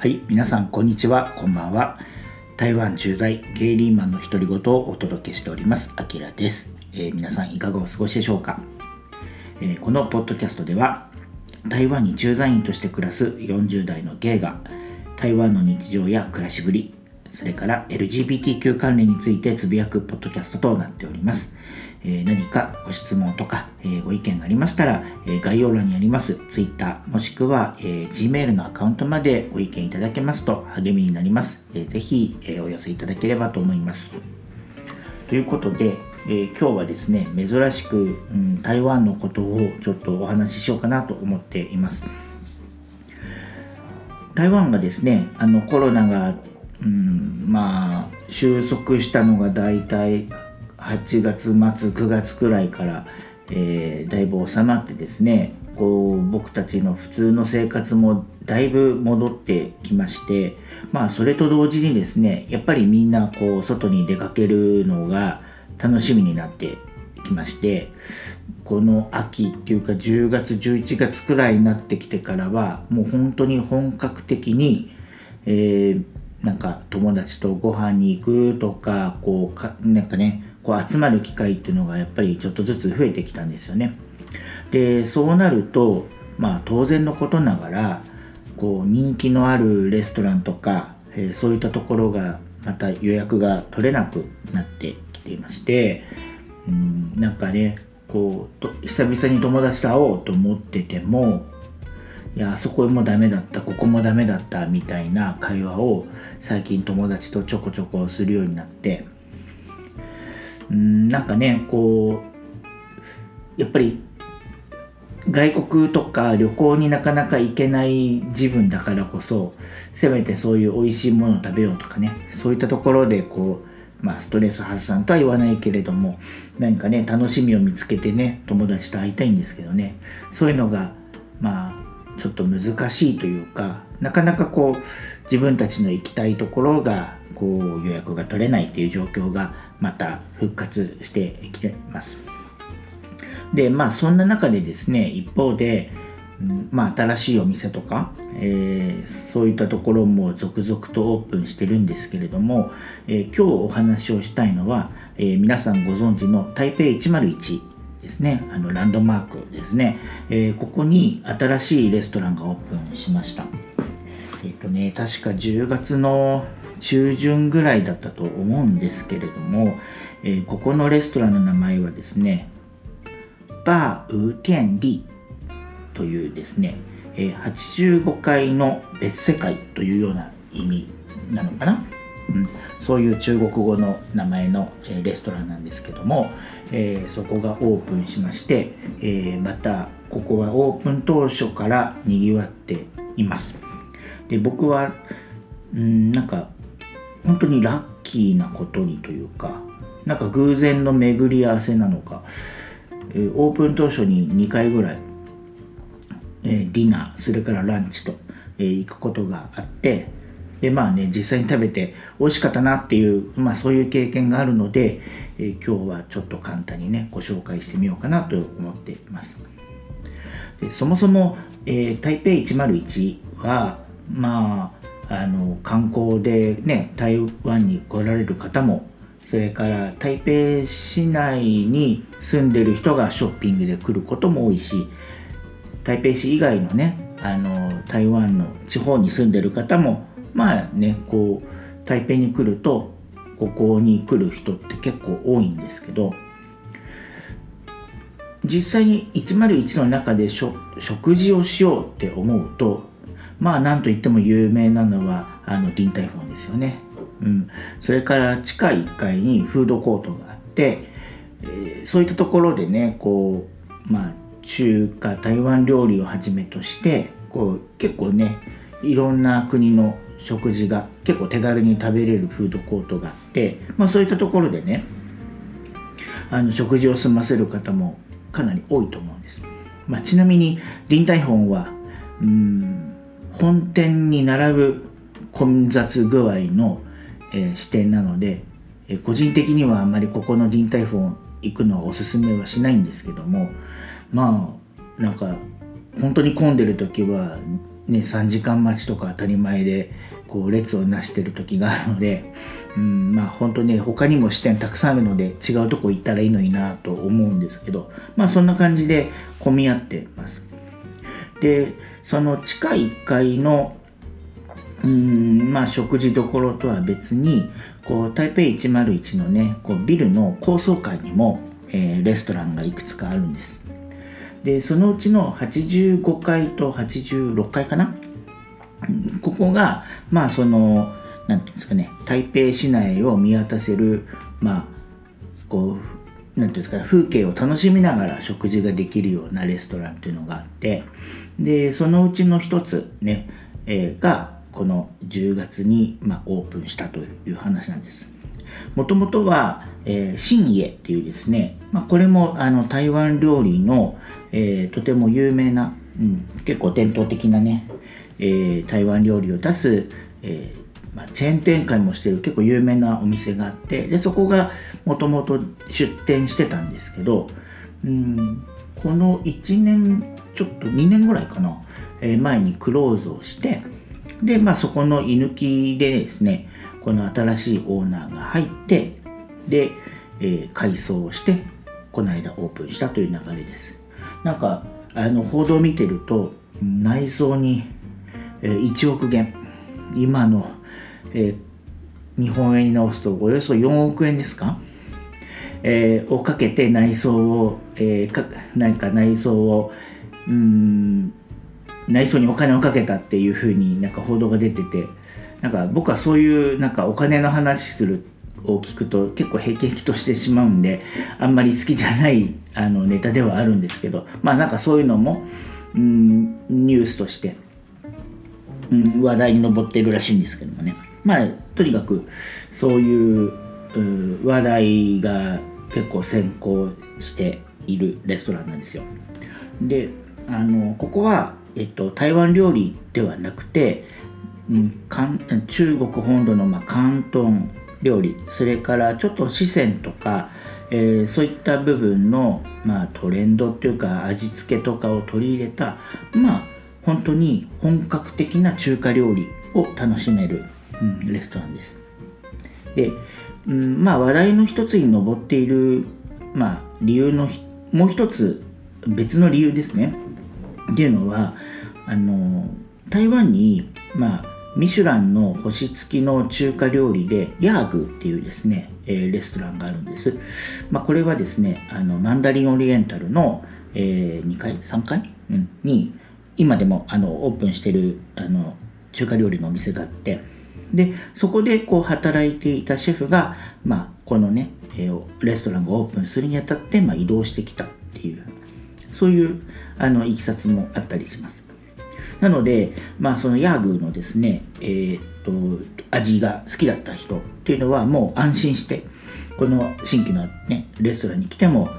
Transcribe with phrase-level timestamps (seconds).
[0.00, 1.98] はい、皆さんこんにちは、こんばんは。
[2.56, 8.62] 台湾駐在ゲイリーマンの独り言をお届けしております、あきらです、えー皆さんいかがお過ごしでしょうか、
[9.60, 11.10] えーこのポッドキャストでは
[11.68, 14.62] 台湾に駐在員として暮らす40代のゲイが
[15.18, 16.94] 台湾の日常や暮らしぶり
[17.30, 21.52] それから LGBTQ 関連についてつぶやくポッドキャストとなっております。
[22.02, 31.64] え何かご質問とか、えご意見がありましたら、え概要欄にあります Twitter もしくは、え Gmail のアカウントまでご意見いただけますと励みになります。
[31.74, 34.12] えーぜひ、えお寄せいただければと思います。
[35.28, 38.02] ということで、えー今日はですね珍しく、う
[38.34, 42.04] ん、台湾のことをちょっとお話ししようかなと思っています。
[44.34, 46.34] 台湾がですねあのコロナが、
[46.82, 50.28] うん、まあ収束したのがだいたい
[50.80, 51.54] 8月末
[51.90, 53.06] 9月くらいから、
[53.50, 60.56] えーだいぶ収まってですねこう僕たちの普通の生活もだいぶ戻ってきまして
[60.92, 65.42] まあそれと同時にですねやっぱりみんなこう外に出かけるのが
[65.78, 66.76] 楽しみになって
[67.24, 67.92] きまして
[68.64, 74.94] この秋っていうか10月11月くらいになってきてからはもう本当に本格的に、
[75.46, 76.04] えー
[76.42, 78.22] なんか友達とご飯に行
[78.54, 83.96] くとかこうかなんかねこう集まる機会っていうのがやっぱりちょっとずつ増えてきたんですよね。
[84.70, 86.06] でそうなると
[86.38, 88.02] まあ当然のことながら
[88.56, 96.04] こう人気のあるレストランとか、えーそういったところがまた予約が取れなくなってきていまして
[96.68, 97.76] うんなんかね
[98.08, 101.46] こうと久々に友達と会おうと思ってても
[102.36, 106.06] いやあそこもダメだったここもダメだったみたいな会話を
[106.38, 109.06] 最近友達とちょこちょこするようになって
[110.70, 112.22] うんなんかねこ
[113.56, 114.00] うやっぱり
[115.28, 119.54] 外国とか旅行になかなか行けない自分だからこそ
[119.92, 123.62] せめてそういう美味しいものを食べようとかねそういったところでこ
[124.02, 126.18] うまあストレス発散とは言わないけれども
[126.58, 129.96] 何かね楽しみを見つけてね友達と会いたいんですけどね
[130.32, 130.92] そういうのが
[131.40, 142.18] まあちょっと難しいというかなかなかこう自分たちの行きたいところがこう予約が取れないっていう状況がまた復活してきてます。
[143.54, 145.90] でまあそんな中でですね一方で、
[146.40, 152.70] うんまあ、新しいお店とか、えーそういったところも続々とオープンしてるんですけれども、
[153.08, 157.60] えー今日お話をしたいのは、えー皆さんご存知の台北101
[158.02, 158.44] ですね。
[158.52, 163.44] あのランドマークですね、えーここに新しいレストランがオープンしました。
[164.44, 166.44] えっ、とね確か10月の
[166.80, 169.78] 中旬ぐらいだったと思うんですけれども、
[170.24, 172.48] えーここのレストランの名前はですね
[173.64, 175.02] バーウテンディ
[175.94, 176.74] というですね、
[177.14, 180.88] えー85階の別世界というような意味
[181.30, 181.84] なのかな、
[182.34, 182.48] うん、
[182.80, 186.30] そういう中国語の名前の、えレストランなんですけども、
[186.72, 192.86] えーそこがオープンしまして、えまたここはオープン当初からにぎわって
[193.16, 193.60] います。
[194.28, 194.92] で僕は
[195.74, 196.48] うんなんか
[197.24, 199.52] 本当にラッキーなことにというか
[200.04, 202.22] なんか偶然の巡り合わせなのか、
[203.10, 204.98] えーオープン当初に2回ぐらい、
[206.42, 208.14] えーディナーそれからランチと、
[208.58, 210.08] えー行くことがあって
[210.60, 215.00] でまあね実際に食べて美味しかったなっていう、まあ、そういう経験があるので、
[215.38, 219.38] え今日はちょっと簡単にねご紹介してみようかなと思っています。
[220.60, 223.78] でそもそも、えー台北101は
[224.12, 224.79] まあ
[225.10, 228.88] あの観光でね台湾に来られる方も
[229.24, 234.86] それから台北市内に住んでる人がショッピングで来ることも多いし
[235.82, 242.94] 台北市以外のねあの台湾の地方に住んでる方もまあねこう台北に来ると
[243.36, 246.14] ここに来る人って結構多いんですけど
[248.44, 252.89] 実際に101の中で食事をしようって思うと
[253.40, 256.78] まあなんといっても有名なのはあのディンタイフォンですよね、
[257.22, 257.48] うん、
[257.80, 260.78] それから地下1階にフードコートがあって、
[261.42, 263.48] えーそういったところでねこ
[263.88, 268.36] うまあ中華台湾料理をはじめとしてこう結構ね
[268.82, 274.84] いろんな国の食事が結構手軽に食べれるフードコートがあって、まあ、そういったところでね
[276.30, 277.98] あの食事を済ませる方も
[278.32, 279.42] かなり多いと思うんです、
[279.86, 280.58] まあ、ちなみに
[280.88, 281.72] ディンタイフォンは
[282.20, 282.89] うん
[283.40, 284.90] 本店に並ぶ
[285.32, 286.80] 混雑具合の、
[287.32, 288.42] えー支店なので、
[288.88, 293.48] えー個人的にはあんまりここのディンタイフォン行くのはおすすめはしないんですけども
[294.12, 294.54] ま
[294.98, 295.36] あなんか
[296.00, 297.38] 本当に混んでる時は
[297.90, 299.90] ね、3時間待ちとか当たり前で
[300.28, 302.32] こう列をなしてる時があるので、
[302.76, 309.10] うん、まあ本当ね他にも視点たくさんあるので違うとこ行ったらいいのになと思うんですけどまあそんな感じで
[309.40, 310.49] 混み合ってます。
[311.40, 311.72] で
[312.02, 313.76] その地下1階の
[314.82, 317.50] うんまあ食事どころとは別に
[317.84, 323.60] こう台北101のねこうビルの高層階にも、えー、レストランがいくつかあるんです。
[324.44, 327.94] でそのうちの85階と86階かな？
[329.20, 330.94] ここがまあその
[331.26, 334.06] 何ていうんですかね台北市内を見渡せる
[334.40, 334.64] まあ
[335.48, 335.99] こう
[336.36, 340.84] 何ていうんですか風景を楽しみながら食事ができるようなレストランというのがあって
[341.38, 343.28] でそのうちの一つね、
[343.66, 348.08] えー、がこの10月に、まあ、オープンしたという話なんです。
[348.74, 353.98] もともとは、えー、新家っていうですね、まあ、これもあの台湾料理の、
[354.32, 357.68] えー、とても有名な、うん、結構伝統的なね、
[358.18, 359.88] えー、台湾料理を出す、
[360.22, 360.59] えー
[360.94, 364.50] まあ、チェーン展開もしてる結構有名なお店があってでそこが
[364.84, 365.40] もともと
[365.70, 367.28] 出店してたんですけど、
[367.84, 368.44] うん、
[368.82, 371.62] この1年ちょっと2年ぐらいかな、
[372.00, 373.62] えー、前にクローズをして
[374.22, 376.48] で、まあ、そこの居抜きでですね
[376.82, 378.96] この新しいオーナーが入って
[379.46, 379.70] で、
[380.20, 381.42] えー、改装をして
[381.92, 383.76] この間オープンしたという流れです。
[384.24, 384.64] なんか
[384.94, 386.32] あの報道を見てると
[386.62, 387.64] 内装に、
[388.42, 389.34] 1億元
[389.94, 390.50] 今の、
[391.14, 394.58] えー、日本円に直すとおよそ4億円ですか、
[395.62, 398.24] えー、をかけて内装を、えー、か
[398.56, 399.72] なんか内装を
[400.28, 401.12] うん
[401.88, 404.86] 内装にお金をかけたっていうふうになんか報道が出てて
[405.40, 408.04] なんか僕はそういうなんかお金の話する
[408.44, 410.80] を聞くと結構へきへきとしてしまうんで
[411.18, 415.22] あんまり好きじゃないあのネタではあるんですけどまあなんかそういうのも、
[415.74, 417.36] うん、ニュースとして、
[418.70, 420.74] うん、話題に上っているらしいんですけどもね。
[421.04, 422.08] まあとにかく
[422.52, 423.32] そういう
[424.24, 425.40] 話題が
[425.72, 428.82] 結構先行しているレストランなんですよ。
[429.62, 429.90] で
[430.28, 433.84] あのここはえっと、台湾料理ではなくて、
[434.50, 434.80] うん、
[435.46, 437.32] 中国本土の、まあ、広東
[437.82, 440.30] 料理それからちょっと四川とか、
[440.70, 445.78] えー、そういった部分の、まあ、トレンドっていうか味付けとかを取り入れた
[446.12, 446.42] まあ
[446.84, 450.44] 本当に本格的な中華料理を楽しめる、
[450.80, 451.78] うん、レストランです。
[452.74, 452.92] で、
[453.46, 455.84] うん、まあ話題の一つに上っている、
[456.34, 457.28] まあ、理由の
[457.72, 458.42] もう一つ
[458.86, 459.94] 別の理由ですね。
[460.72, 461.34] っていうのは
[461.86, 462.48] あの
[462.88, 464.24] 台湾にまあ
[464.56, 470.18] ミシュランの星付きの中華料理でヤーグっていうですね、えー、レストランがあるんです、
[470.70, 473.44] まあ、これはですねあのマンダリンオリエンタルの、
[473.74, 475.92] えー、2階3階、うん、に
[476.36, 478.56] 今でもあのオープンしてるあの
[478.92, 480.20] 中華料理のお店があって
[480.72, 488.24] でそこでこう働いていたシェフが、まあ、このね、えー、レストランがオープンするにあたって、まあ、移動してきたっていう
[488.92, 489.42] そういう
[489.78, 491.42] あのいきさつもあったりします。
[492.20, 498.84] なので、まあ、そのヤーグのですね、えー、っと味が好きだった人っていうのはもう安心して
[499.38, 501.70] この新規の、ね、レストランに来ても、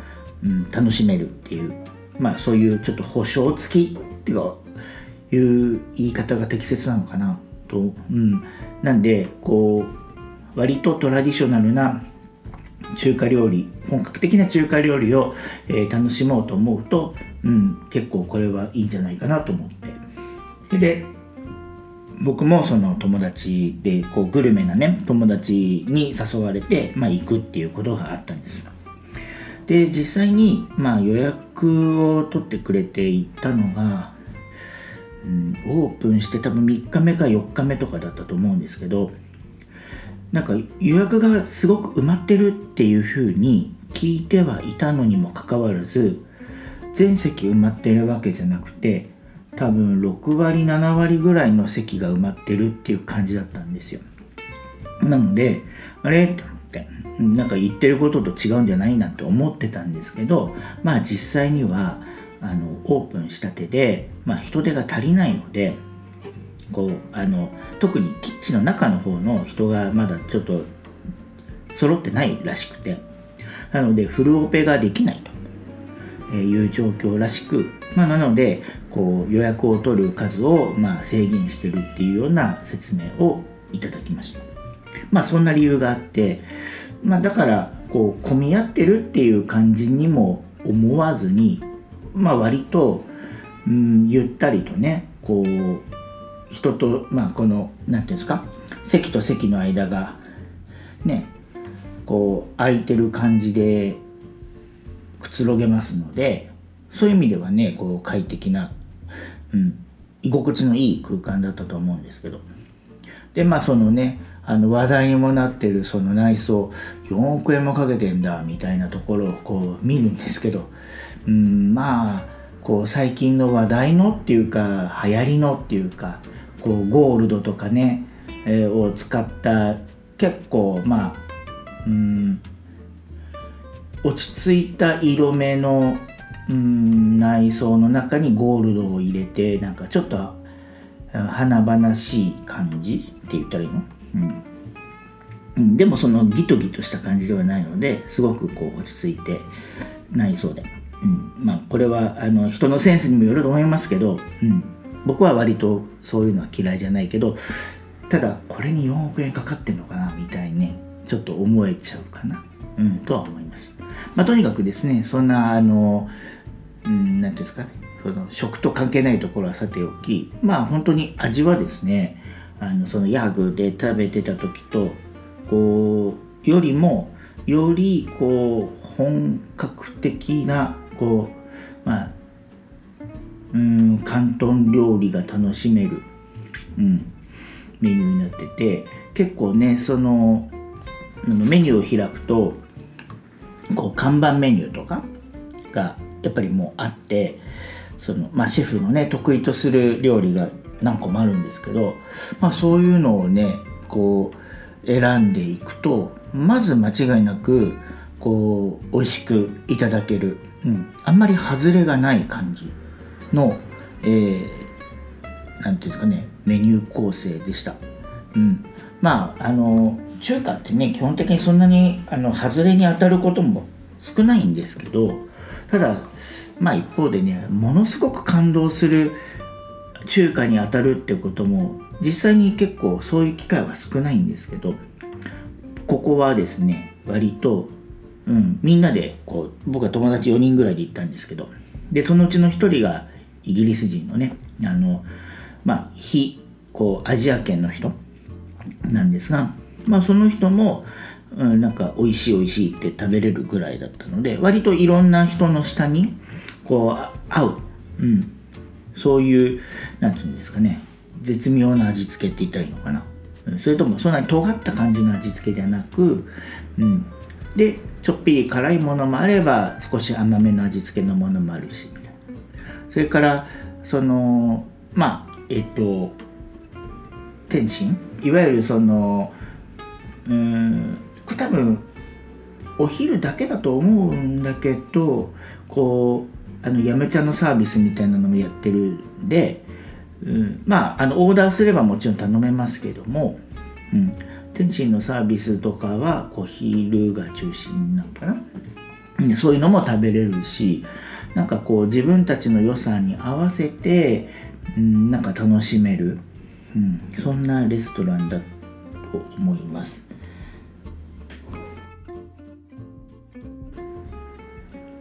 [0.43, 1.73] うん、楽しめるっていう、
[2.17, 7.39] まあ、そういうちょっと保証付きっていう言い方が適切なのかな。
[7.71, 8.43] と、うん、
[8.83, 9.85] なんでこ
[10.55, 12.03] う割とトラディショナルな
[12.95, 15.33] 中華料理本格的な中華料理を、
[15.69, 19.69] えー、楽しもうと思うと、うん、結構これはいいんじゃないかなと思っ
[20.69, 20.77] て。
[20.77, 21.05] で
[22.21, 28.63] 僕もその友達でこうグルメなね友達に誘われて、まあ、行くっていうことがあったんです
[29.65, 34.13] で実際に、まあ、予約を取ってくれて行ったのが、
[35.25, 39.11] うん、オープンして多分3日目か4日目とかだったと思うんですけど
[40.31, 46.19] なんか予約がすごく埋まってるっていうふうに聞いてはいたのにもかかわらず
[46.93, 49.09] 全席埋まってるわけじゃなくて
[49.57, 53.99] 多分6割7割ぐらいの席が埋まってるっていう感じだったんですよ。
[55.01, 55.61] なので
[56.03, 56.27] あれ？
[56.27, 56.87] と思って
[57.19, 61.99] なんか言ってることと違うんじゃないなって思ってたんですけどまあ実際には
[62.41, 65.75] あのオープンしたてで、まあ、人手が足りないので
[66.71, 70.61] こうあの特にキッチンの中の方の人がまだちょっと
[71.73, 72.97] 揃ってないらしくて
[73.71, 75.21] なのでフルオペができない
[76.29, 84.39] という状況らしく、まあ、なのでこう予約を取る数をまあ制限してるっていうような説明をいただきました。
[85.11, 86.41] まあそんな理由があって、
[87.03, 91.61] まあ、だからこう混み合ってるっていう感じにも思わずに
[92.13, 93.03] まあ割と、
[93.67, 98.43] うん、ゆったりとねこう人とまあこの何ていうんですか
[98.83, 100.15] 席と席の間が
[101.05, 101.25] ね
[102.05, 103.95] こう空いてる感じで
[105.19, 106.51] くつろげますので
[106.89, 108.71] そういう意味ではねこう快適な、
[109.53, 109.85] うん、
[110.21, 112.39] 居心地のいい空間だったと思うんですけど。
[113.33, 116.71] でまあそのねあの話題にもなってるその内装
[117.09, 120.69] 4億円もかけてんだみたいなところをこう見るんですけど
[121.27, 122.23] うんまあ
[122.63, 126.19] こう最近の話題のっていうか流行りのっていうか
[126.61, 128.03] こうゴールドとかね、
[128.45, 129.77] えー、を使った
[130.17, 132.41] 結構まあうん
[134.03, 135.97] 落ち着いた色目の
[136.49, 140.41] うん内装の中にゴールドを入れてなんかちょっと
[141.13, 143.83] 華々しい感じって言ったらいいの、
[145.57, 149.39] うん、でもそのギトギトした感じではないのですごくこう落ち着いて
[150.11, 150.63] 内装で、
[151.03, 154.63] うん、まあこれはあの人のセンスにもよると思いますけど、うん、
[155.05, 157.35] 僕は割とそういうのは嫌いじゃないけど
[158.09, 162.43] ただこれに4億円かかってんのかなみたいにねちょっと思えちゃうかな、
[162.77, 163.73] うん、とは思います。
[164.15, 166.09] まあ、とにかくですねそんなあの
[166.83, 167.69] 何、うん、て言うんですかね。
[168.03, 172.21] その食と関係ないところはさておきまあ本当に味はですね
[172.59, 174.89] あのそのヤーグで食べてた時と
[175.49, 176.15] こ
[176.45, 177.13] うよりも
[177.45, 181.29] よりこう本格的なこ
[181.83, 182.11] うまあ
[183.53, 186.03] うん広東料理が楽しめる、
[186.77, 187.11] うん、
[187.79, 190.47] メニューになってて結構ねその
[191.25, 192.53] メニューを開くと
[193.75, 195.03] こう看板メニューとか
[195.71, 197.39] がやっぱりもうあって
[197.97, 200.49] その、まあ、シェフのね得意とする料理が
[200.83, 201.95] 何個もあるんですけど、
[202.39, 203.55] まあ、そういうのをね
[203.87, 204.33] こ
[204.83, 207.73] う選んでいくとまず間違いなく
[208.21, 212.71] こう美味しくいただける、うん、あんまり外れがない感じ
[213.33, 213.57] の、
[214.03, 214.47] えー、て
[215.63, 217.75] 言うんですかねメニュー構成でした。
[218.35, 218.65] うん、
[219.01, 223.67] まああの中華ってね基本的にそんなにあの外れに当たることも
[223.99, 225.19] 少ないんですけど
[225.69, 225.97] ただ
[226.59, 229.13] まあ一方でねものすごく感動する
[230.05, 234.73] 中華に当たるってことも実際に結構そういう機会は少ないんですけど
[235.87, 237.67] ここはですね割と、
[238.27, 241.49] うん、みんなでこう僕は友達4人ぐらいで行ったんですけど
[241.91, 243.07] でそのうちの1人が
[243.43, 245.03] イギリス人のねあの
[245.65, 247.91] まあ非こうアジア圏の人
[248.83, 249.53] なんですが
[249.87, 250.85] まあその人も、
[251.35, 256.15] うん、なんか美味しい美味しいって食べれるぐらいだったので割といろんな人の下に
[256.65, 257.57] こう合う、
[257.99, 258.31] うん、
[258.95, 259.61] そういう
[259.99, 260.79] 何て言うんですかね
[261.21, 263.03] 絶妙な味付けって言ったらいいのかな。
[263.57, 266.25] それともそんなに尖った感じの味付けじゃなく、
[266.77, 267.05] うん、
[267.55, 271.89] でちょっぴり辛いものもあれば少し甘めの味付けのものもあるし。
[272.89, 273.47] それから
[273.83, 276.11] そのまあえっと
[277.47, 277.97] 天津？
[278.21, 279.31] いわゆるその
[280.27, 281.79] うん多分
[282.77, 285.33] お昼だけだと思うんだけど
[285.69, 286.27] こ
[286.63, 289.63] うあのやめちゃのサービスみたいなのもやってるんで、
[290.23, 293.39] うん、まああのオーダーすればもちろん頼めますけども、
[293.93, 294.13] うん、
[294.61, 299.35] 天津のサービスとかはこう昼が中心なのかな？
[299.35, 300.85] そういうのも食べれるし
[301.33, 304.29] なんかこう自分たちの予算に合わせて、
[304.77, 306.19] うん、なんか楽しめる、
[306.75, 308.43] うん、そんなレストランだと
[309.35, 310.07] 思います。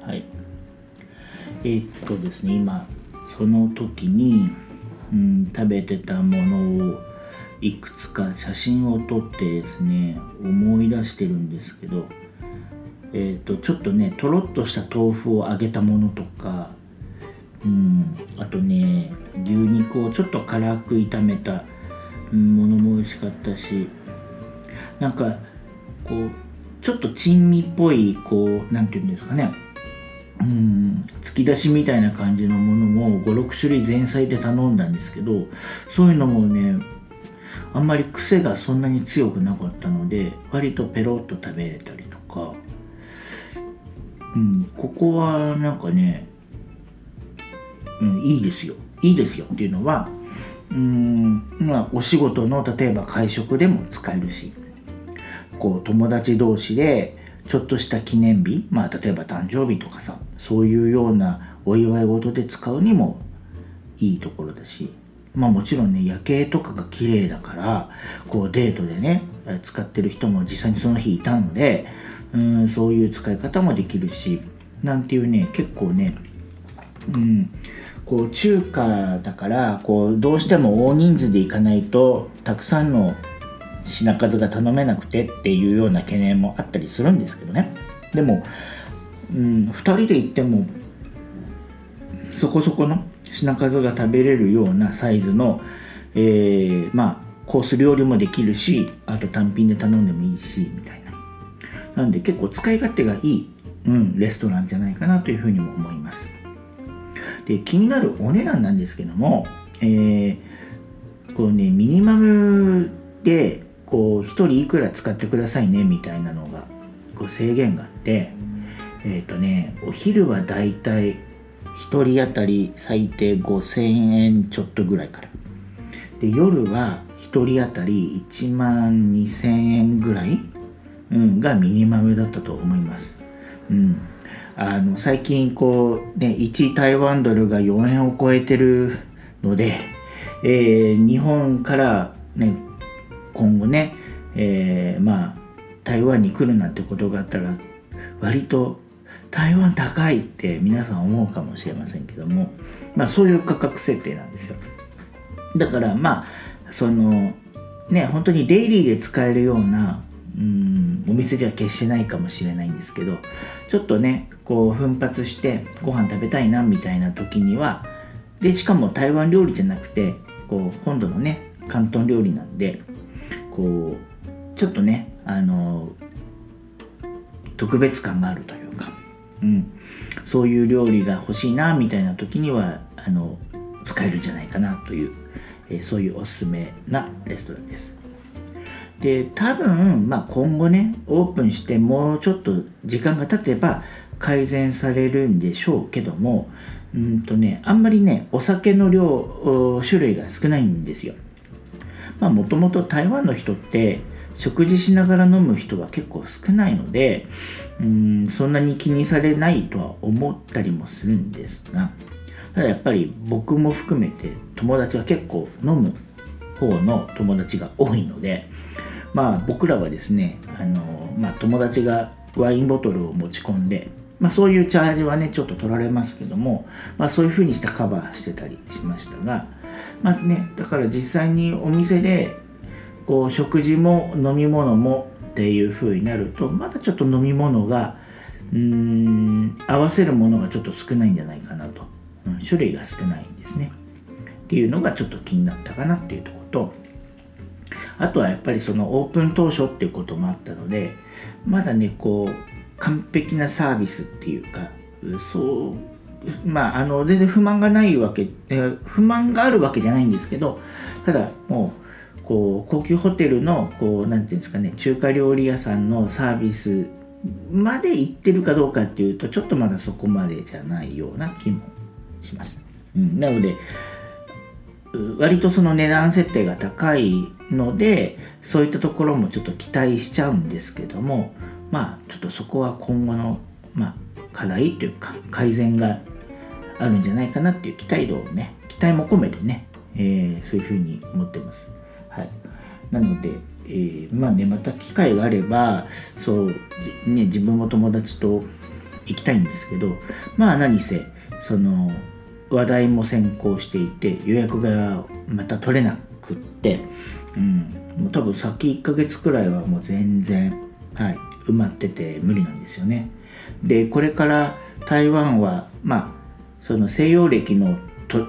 [0.06, 0.24] はい。
[1.64, 2.86] えー、っとですね今
[3.26, 4.48] その時に、
[5.12, 7.09] うん、食べてたものを
[7.60, 12.06] いくつか写真を撮ってですね思い出してるんですけど
[13.12, 16.70] えーと、ちょっとねとろっとした豆腐を揚げたものとか、
[17.64, 19.12] うん、あとね
[19.42, 21.64] 牛肉をちょっと辛く炒めた
[22.32, 23.88] ものも美味しかったし
[25.00, 25.38] なんか
[26.04, 26.30] こう
[26.80, 29.52] ちょっと珍味っぽいこう何て言うんですかね
[30.40, 35.46] うん突き出しみたいな感じのものも56種類前菜で頼んだんですけど
[35.88, 36.82] そういうのもね
[37.72, 42.54] あんまり癖がそんなに強くなかったので割とペロッと食べれたりとか。
[44.34, 46.28] うん、ここはなんかね、
[48.00, 48.74] うん、いいですよ。
[49.02, 50.08] いいですよっていうのは
[50.70, 54.52] うんまあお仕事の例えば会食でも使えるし
[55.58, 57.16] こう友達同士で
[57.48, 63.20] ちょっとした記念日まあ例えば誕生日とかさそういうようなお祝い事で使うにも
[63.98, 64.90] いいところだし。
[65.34, 67.90] まあもちろんね夜景とかが綺麗だから
[68.28, 69.22] こうデートでね
[69.62, 71.86] 使ってる人も実際にその日いたので
[72.32, 74.40] うんそういう使い方もできるし
[74.82, 76.16] なんていうね結構ね、
[77.12, 77.50] うん、
[78.04, 83.14] こう中華だからこうどうしても大人数で行かないとたくさんの
[83.84, 87.72] 品数が頼めなくてっていうような懸念もあったりするんですけどね。
[88.14, 88.42] でも、
[89.34, 90.66] うん、2人で行っても
[92.34, 95.60] そこそこの品数が食べれるようなサイズの、
[96.14, 101.10] えー、まあコース料理もできるしあと単品で頼んでもいいしみたいな。
[101.96, 103.50] なんで結構使い勝手がいい、
[103.86, 106.26] うん、レストランじゃないかなというふうにも思います。
[107.46, 109.46] で気になるお値段なんですけども、
[109.80, 112.90] えー、こうねミニマム
[113.24, 116.64] でこう1人いくら使ってくださいねみたいなのが
[117.16, 118.32] こう制限があって
[119.04, 121.16] えっ、ー、とねお昼はだいたい
[121.88, 123.82] 1人当たり最低5000
[124.12, 125.28] 円ちょっとぐらいから。
[126.20, 130.38] で夜は1人当たり1万2000円ぐらい、
[131.10, 133.16] うん、がミニマムだったと思います、
[133.70, 134.00] うん、
[134.54, 138.98] あの最近こうね1台湾ドルが4円を超えてる
[139.42, 139.78] ので、
[140.44, 142.54] えー、日本からね
[143.32, 143.94] 今後ね、
[144.36, 145.34] えー、まあ
[145.84, 147.54] 台湾に来るなんてことがあったら
[148.20, 148.78] 割と
[149.30, 152.52] 台湾高いって皆さん思うかもしれませんけども、
[152.96, 154.56] まあ、そういう価格設定なんですよ。
[155.56, 157.32] だからまあその
[157.90, 160.02] ね本当にデイリーで使えるような
[160.36, 163.18] うんお店じゃ決してないかもしれないんですけど
[163.68, 167.84] ちょっとねこう奮発してご飯食べたいなみたいな時には
[168.40, 170.14] でしかも台湾料理じゃなくて
[170.48, 172.80] こう本土のね広東料理なんで
[173.54, 175.90] こうちょっとねあの
[177.56, 178.59] 特別感があるという、
[179.42, 179.72] うん、
[180.24, 183.38] そういう料理が欲しいなみたいな時にはあの
[183.84, 185.12] 使えるんじゃないかなという、
[185.70, 188.00] えー、そういうおすすめなレストランです。
[189.00, 192.52] で多分、まあ、今後ねオープンしてもうちょっと
[192.84, 193.82] 時間が経てば
[194.18, 196.50] 改善されるんでしょうけども
[196.94, 201.14] うんとねあんまりねお酒の量種類が少ないんですよ。
[202.18, 204.00] まあもともと台湾の人って
[204.34, 207.26] 食事しながら飲む人は結構少ないので
[207.80, 211.90] うんそんなに気にされないとは思ったりもするんですが
[212.54, 215.94] ただやっぱり僕も含めて友達は結構飲む
[216.58, 218.48] 方の友達が多いので
[219.14, 223.88] まあ僕らはですねあの、まあ、友達がワインボトルを持ち込んで、
[224.20, 226.66] まあ、そういうチャージはねちょっと取られますけども、
[226.96, 229.46] まあ、そういうふうにしてカバーしてたりしましたが
[230.02, 232.36] まあねだから実際にお店で
[233.10, 237.96] こう食事も飲み物もっていう風になるとまだちょっと飲み物が
[238.52, 241.88] うーん合わせるものがちょっと少ないんじゃないかなと、
[242.24, 243.72] うん、種類が少ないんですね。
[244.44, 246.72] っていうのがちょっと気になったかなっていうとこと。
[247.98, 250.94] あとはやっぱりそのオープン当初っていうこともあったので
[251.44, 252.34] まだねこう
[252.78, 254.70] 完璧なサービスっていうか
[255.18, 258.28] そうまああの全然不満がないわけ
[258.84, 260.60] 不満があるわけじゃないんですけど
[261.04, 261.89] ただもう
[262.30, 266.86] こう高級ホテルのこうなんていうんですかね中華料理屋さんのサービス
[267.50, 271.60] まで行ってるかどうかっていうとちょっとまだそこまでじゃないような気も
[272.20, 272.60] します。
[272.96, 273.56] うん、なので
[275.18, 281.32] 割とその値段設定が高いのでそういったところもちょっと期待しちゃうんですけども
[281.72, 283.40] まあちょっとそこは今後の、
[283.74, 283.94] まあ、
[284.32, 285.98] 課題というか改善が
[286.78, 289.66] あるんじゃないかなっていう期待度をね期待も込めてね、
[289.96, 291.69] えー、そういうふうに思ってます。
[292.10, 292.28] はい、
[292.90, 293.30] なので、
[293.66, 295.86] えー、まあねまた機会があれば
[296.18, 296.46] そう、
[297.06, 298.42] ね、自分も友達と
[299.06, 299.96] 行きたいんですけど
[300.36, 301.06] まあ何せ
[301.40, 301.90] その
[302.50, 306.80] 話題も先行していて予約がまた取れなくって、
[307.36, 307.58] うん、
[307.96, 310.60] もう多分先1ヶ月くらいはもう全然、
[310.94, 313.08] はい、埋まってて無理なんですよね。
[313.62, 316.20] でこれから台湾はまあ
[316.60, 317.78] その西洋暦の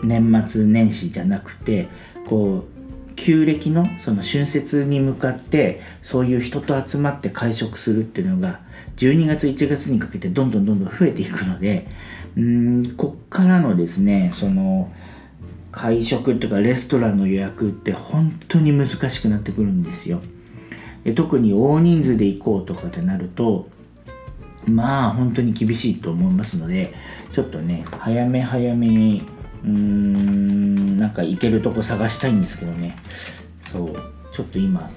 [0.04, 1.90] 年末年始じゃなくて
[2.28, 2.81] こう
[3.22, 8.62] 旧暦のその春節に向かってそういう人と集まって会食するっていうのが
[8.98, 11.86] 12月1月にかけてどんどんどんどん増えていくので
[12.36, 14.92] うんこっからのですねその
[15.72, 20.20] 会食とかレストランの予約って本当に難しくなってくるんですよ。
[21.04, 23.70] で特に大人数で行こうとかってなると
[24.66, 26.96] まあ本当に厳しいと思いますので
[27.32, 29.24] ちょっとね早め早めに
[29.64, 32.98] うーんなんか行けるとこ探したいんですけどね。
[33.72, 33.96] そう。
[34.32, 34.90] ちょっと今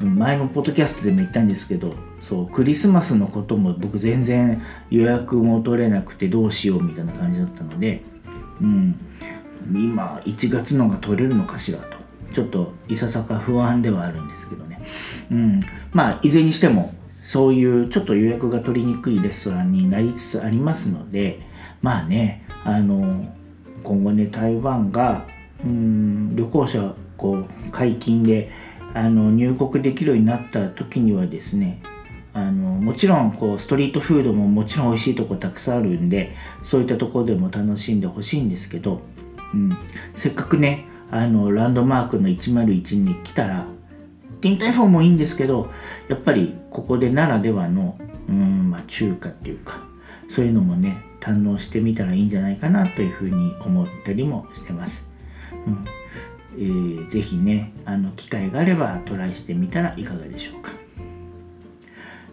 [0.00, 8.02] 前のポッドキャストでも言ったんですけどそうクリスマスのことも僕全然予約も取れなくてどうしようみたいな感じだったので、
[8.60, 8.94] うん、
[9.74, 12.00] 今1月のが取れるのかしらと。
[12.32, 14.80] ちょっといささか不安ではあるんですけどね、
[15.32, 16.88] うん、まあいずれにしても
[17.24, 21.40] そういうちょっと予約が取りにくいレストランになりつつありますので
[21.82, 23.34] まあねあの
[23.82, 25.26] 今後ね台湾が
[25.64, 28.50] うん旅行者こう解禁で
[28.94, 31.80] あの入国できるようになった時にはですね
[32.32, 39.00] あのもちろんこうストリートフードももちろん美味しいとこたくさんあるんでそういったところでも楽しんでほしいんですけど、
[39.52, 39.76] うん、
[40.14, 43.66] せっかくねあのランドマークの101に来たら
[44.40, 45.70] ティンタイフォンもいいんですけど
[46.08, 49.89] やっぱりここでならではのうん、まあ、中華っていうか
[50.30, 55.10] そういうのもね堪能してみたらいいんじゃないかなというふうに思ったりもしてます。
[55.66, 55.84] うん
[56.56, 60.70] えー、ぜひねあの機会があればトライしてみたらいかがでしょうか。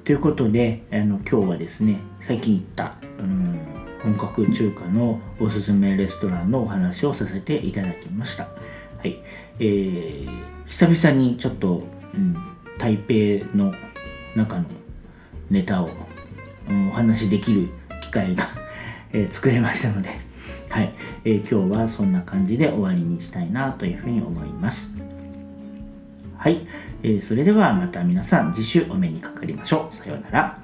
[0.06, 3.60] ということであの今日はですね最近行った、うん、
[4.04, 8.44] 本格中華のおすすめレストランのお話をさせていただきました。
[8.44, 9.18] はい
[9.60, 10.30] えー、
[10.66, 11.84] 久々にちょっと、
[12.14, 12.36] うん、
[12.78, 13.74] 台北の
[14.36, 14.66] 中の
[15.50, 15.90] ネタを、
[16.90, 17.70] お話しできる
[18.08, 18.46] 機会が
[19.14, 20.10] えー、作れましたので、
[20.70, 20.94] はい
[21.24, 24.92] えー、今日はそんな感じで終わりにしたいなというふうに思います。
[26.38, 26.68] はい、
[27.04, 29.94] えー、それではまた皆さん次週お目にかかりましょう。
[29.94, 30.58] さようなら。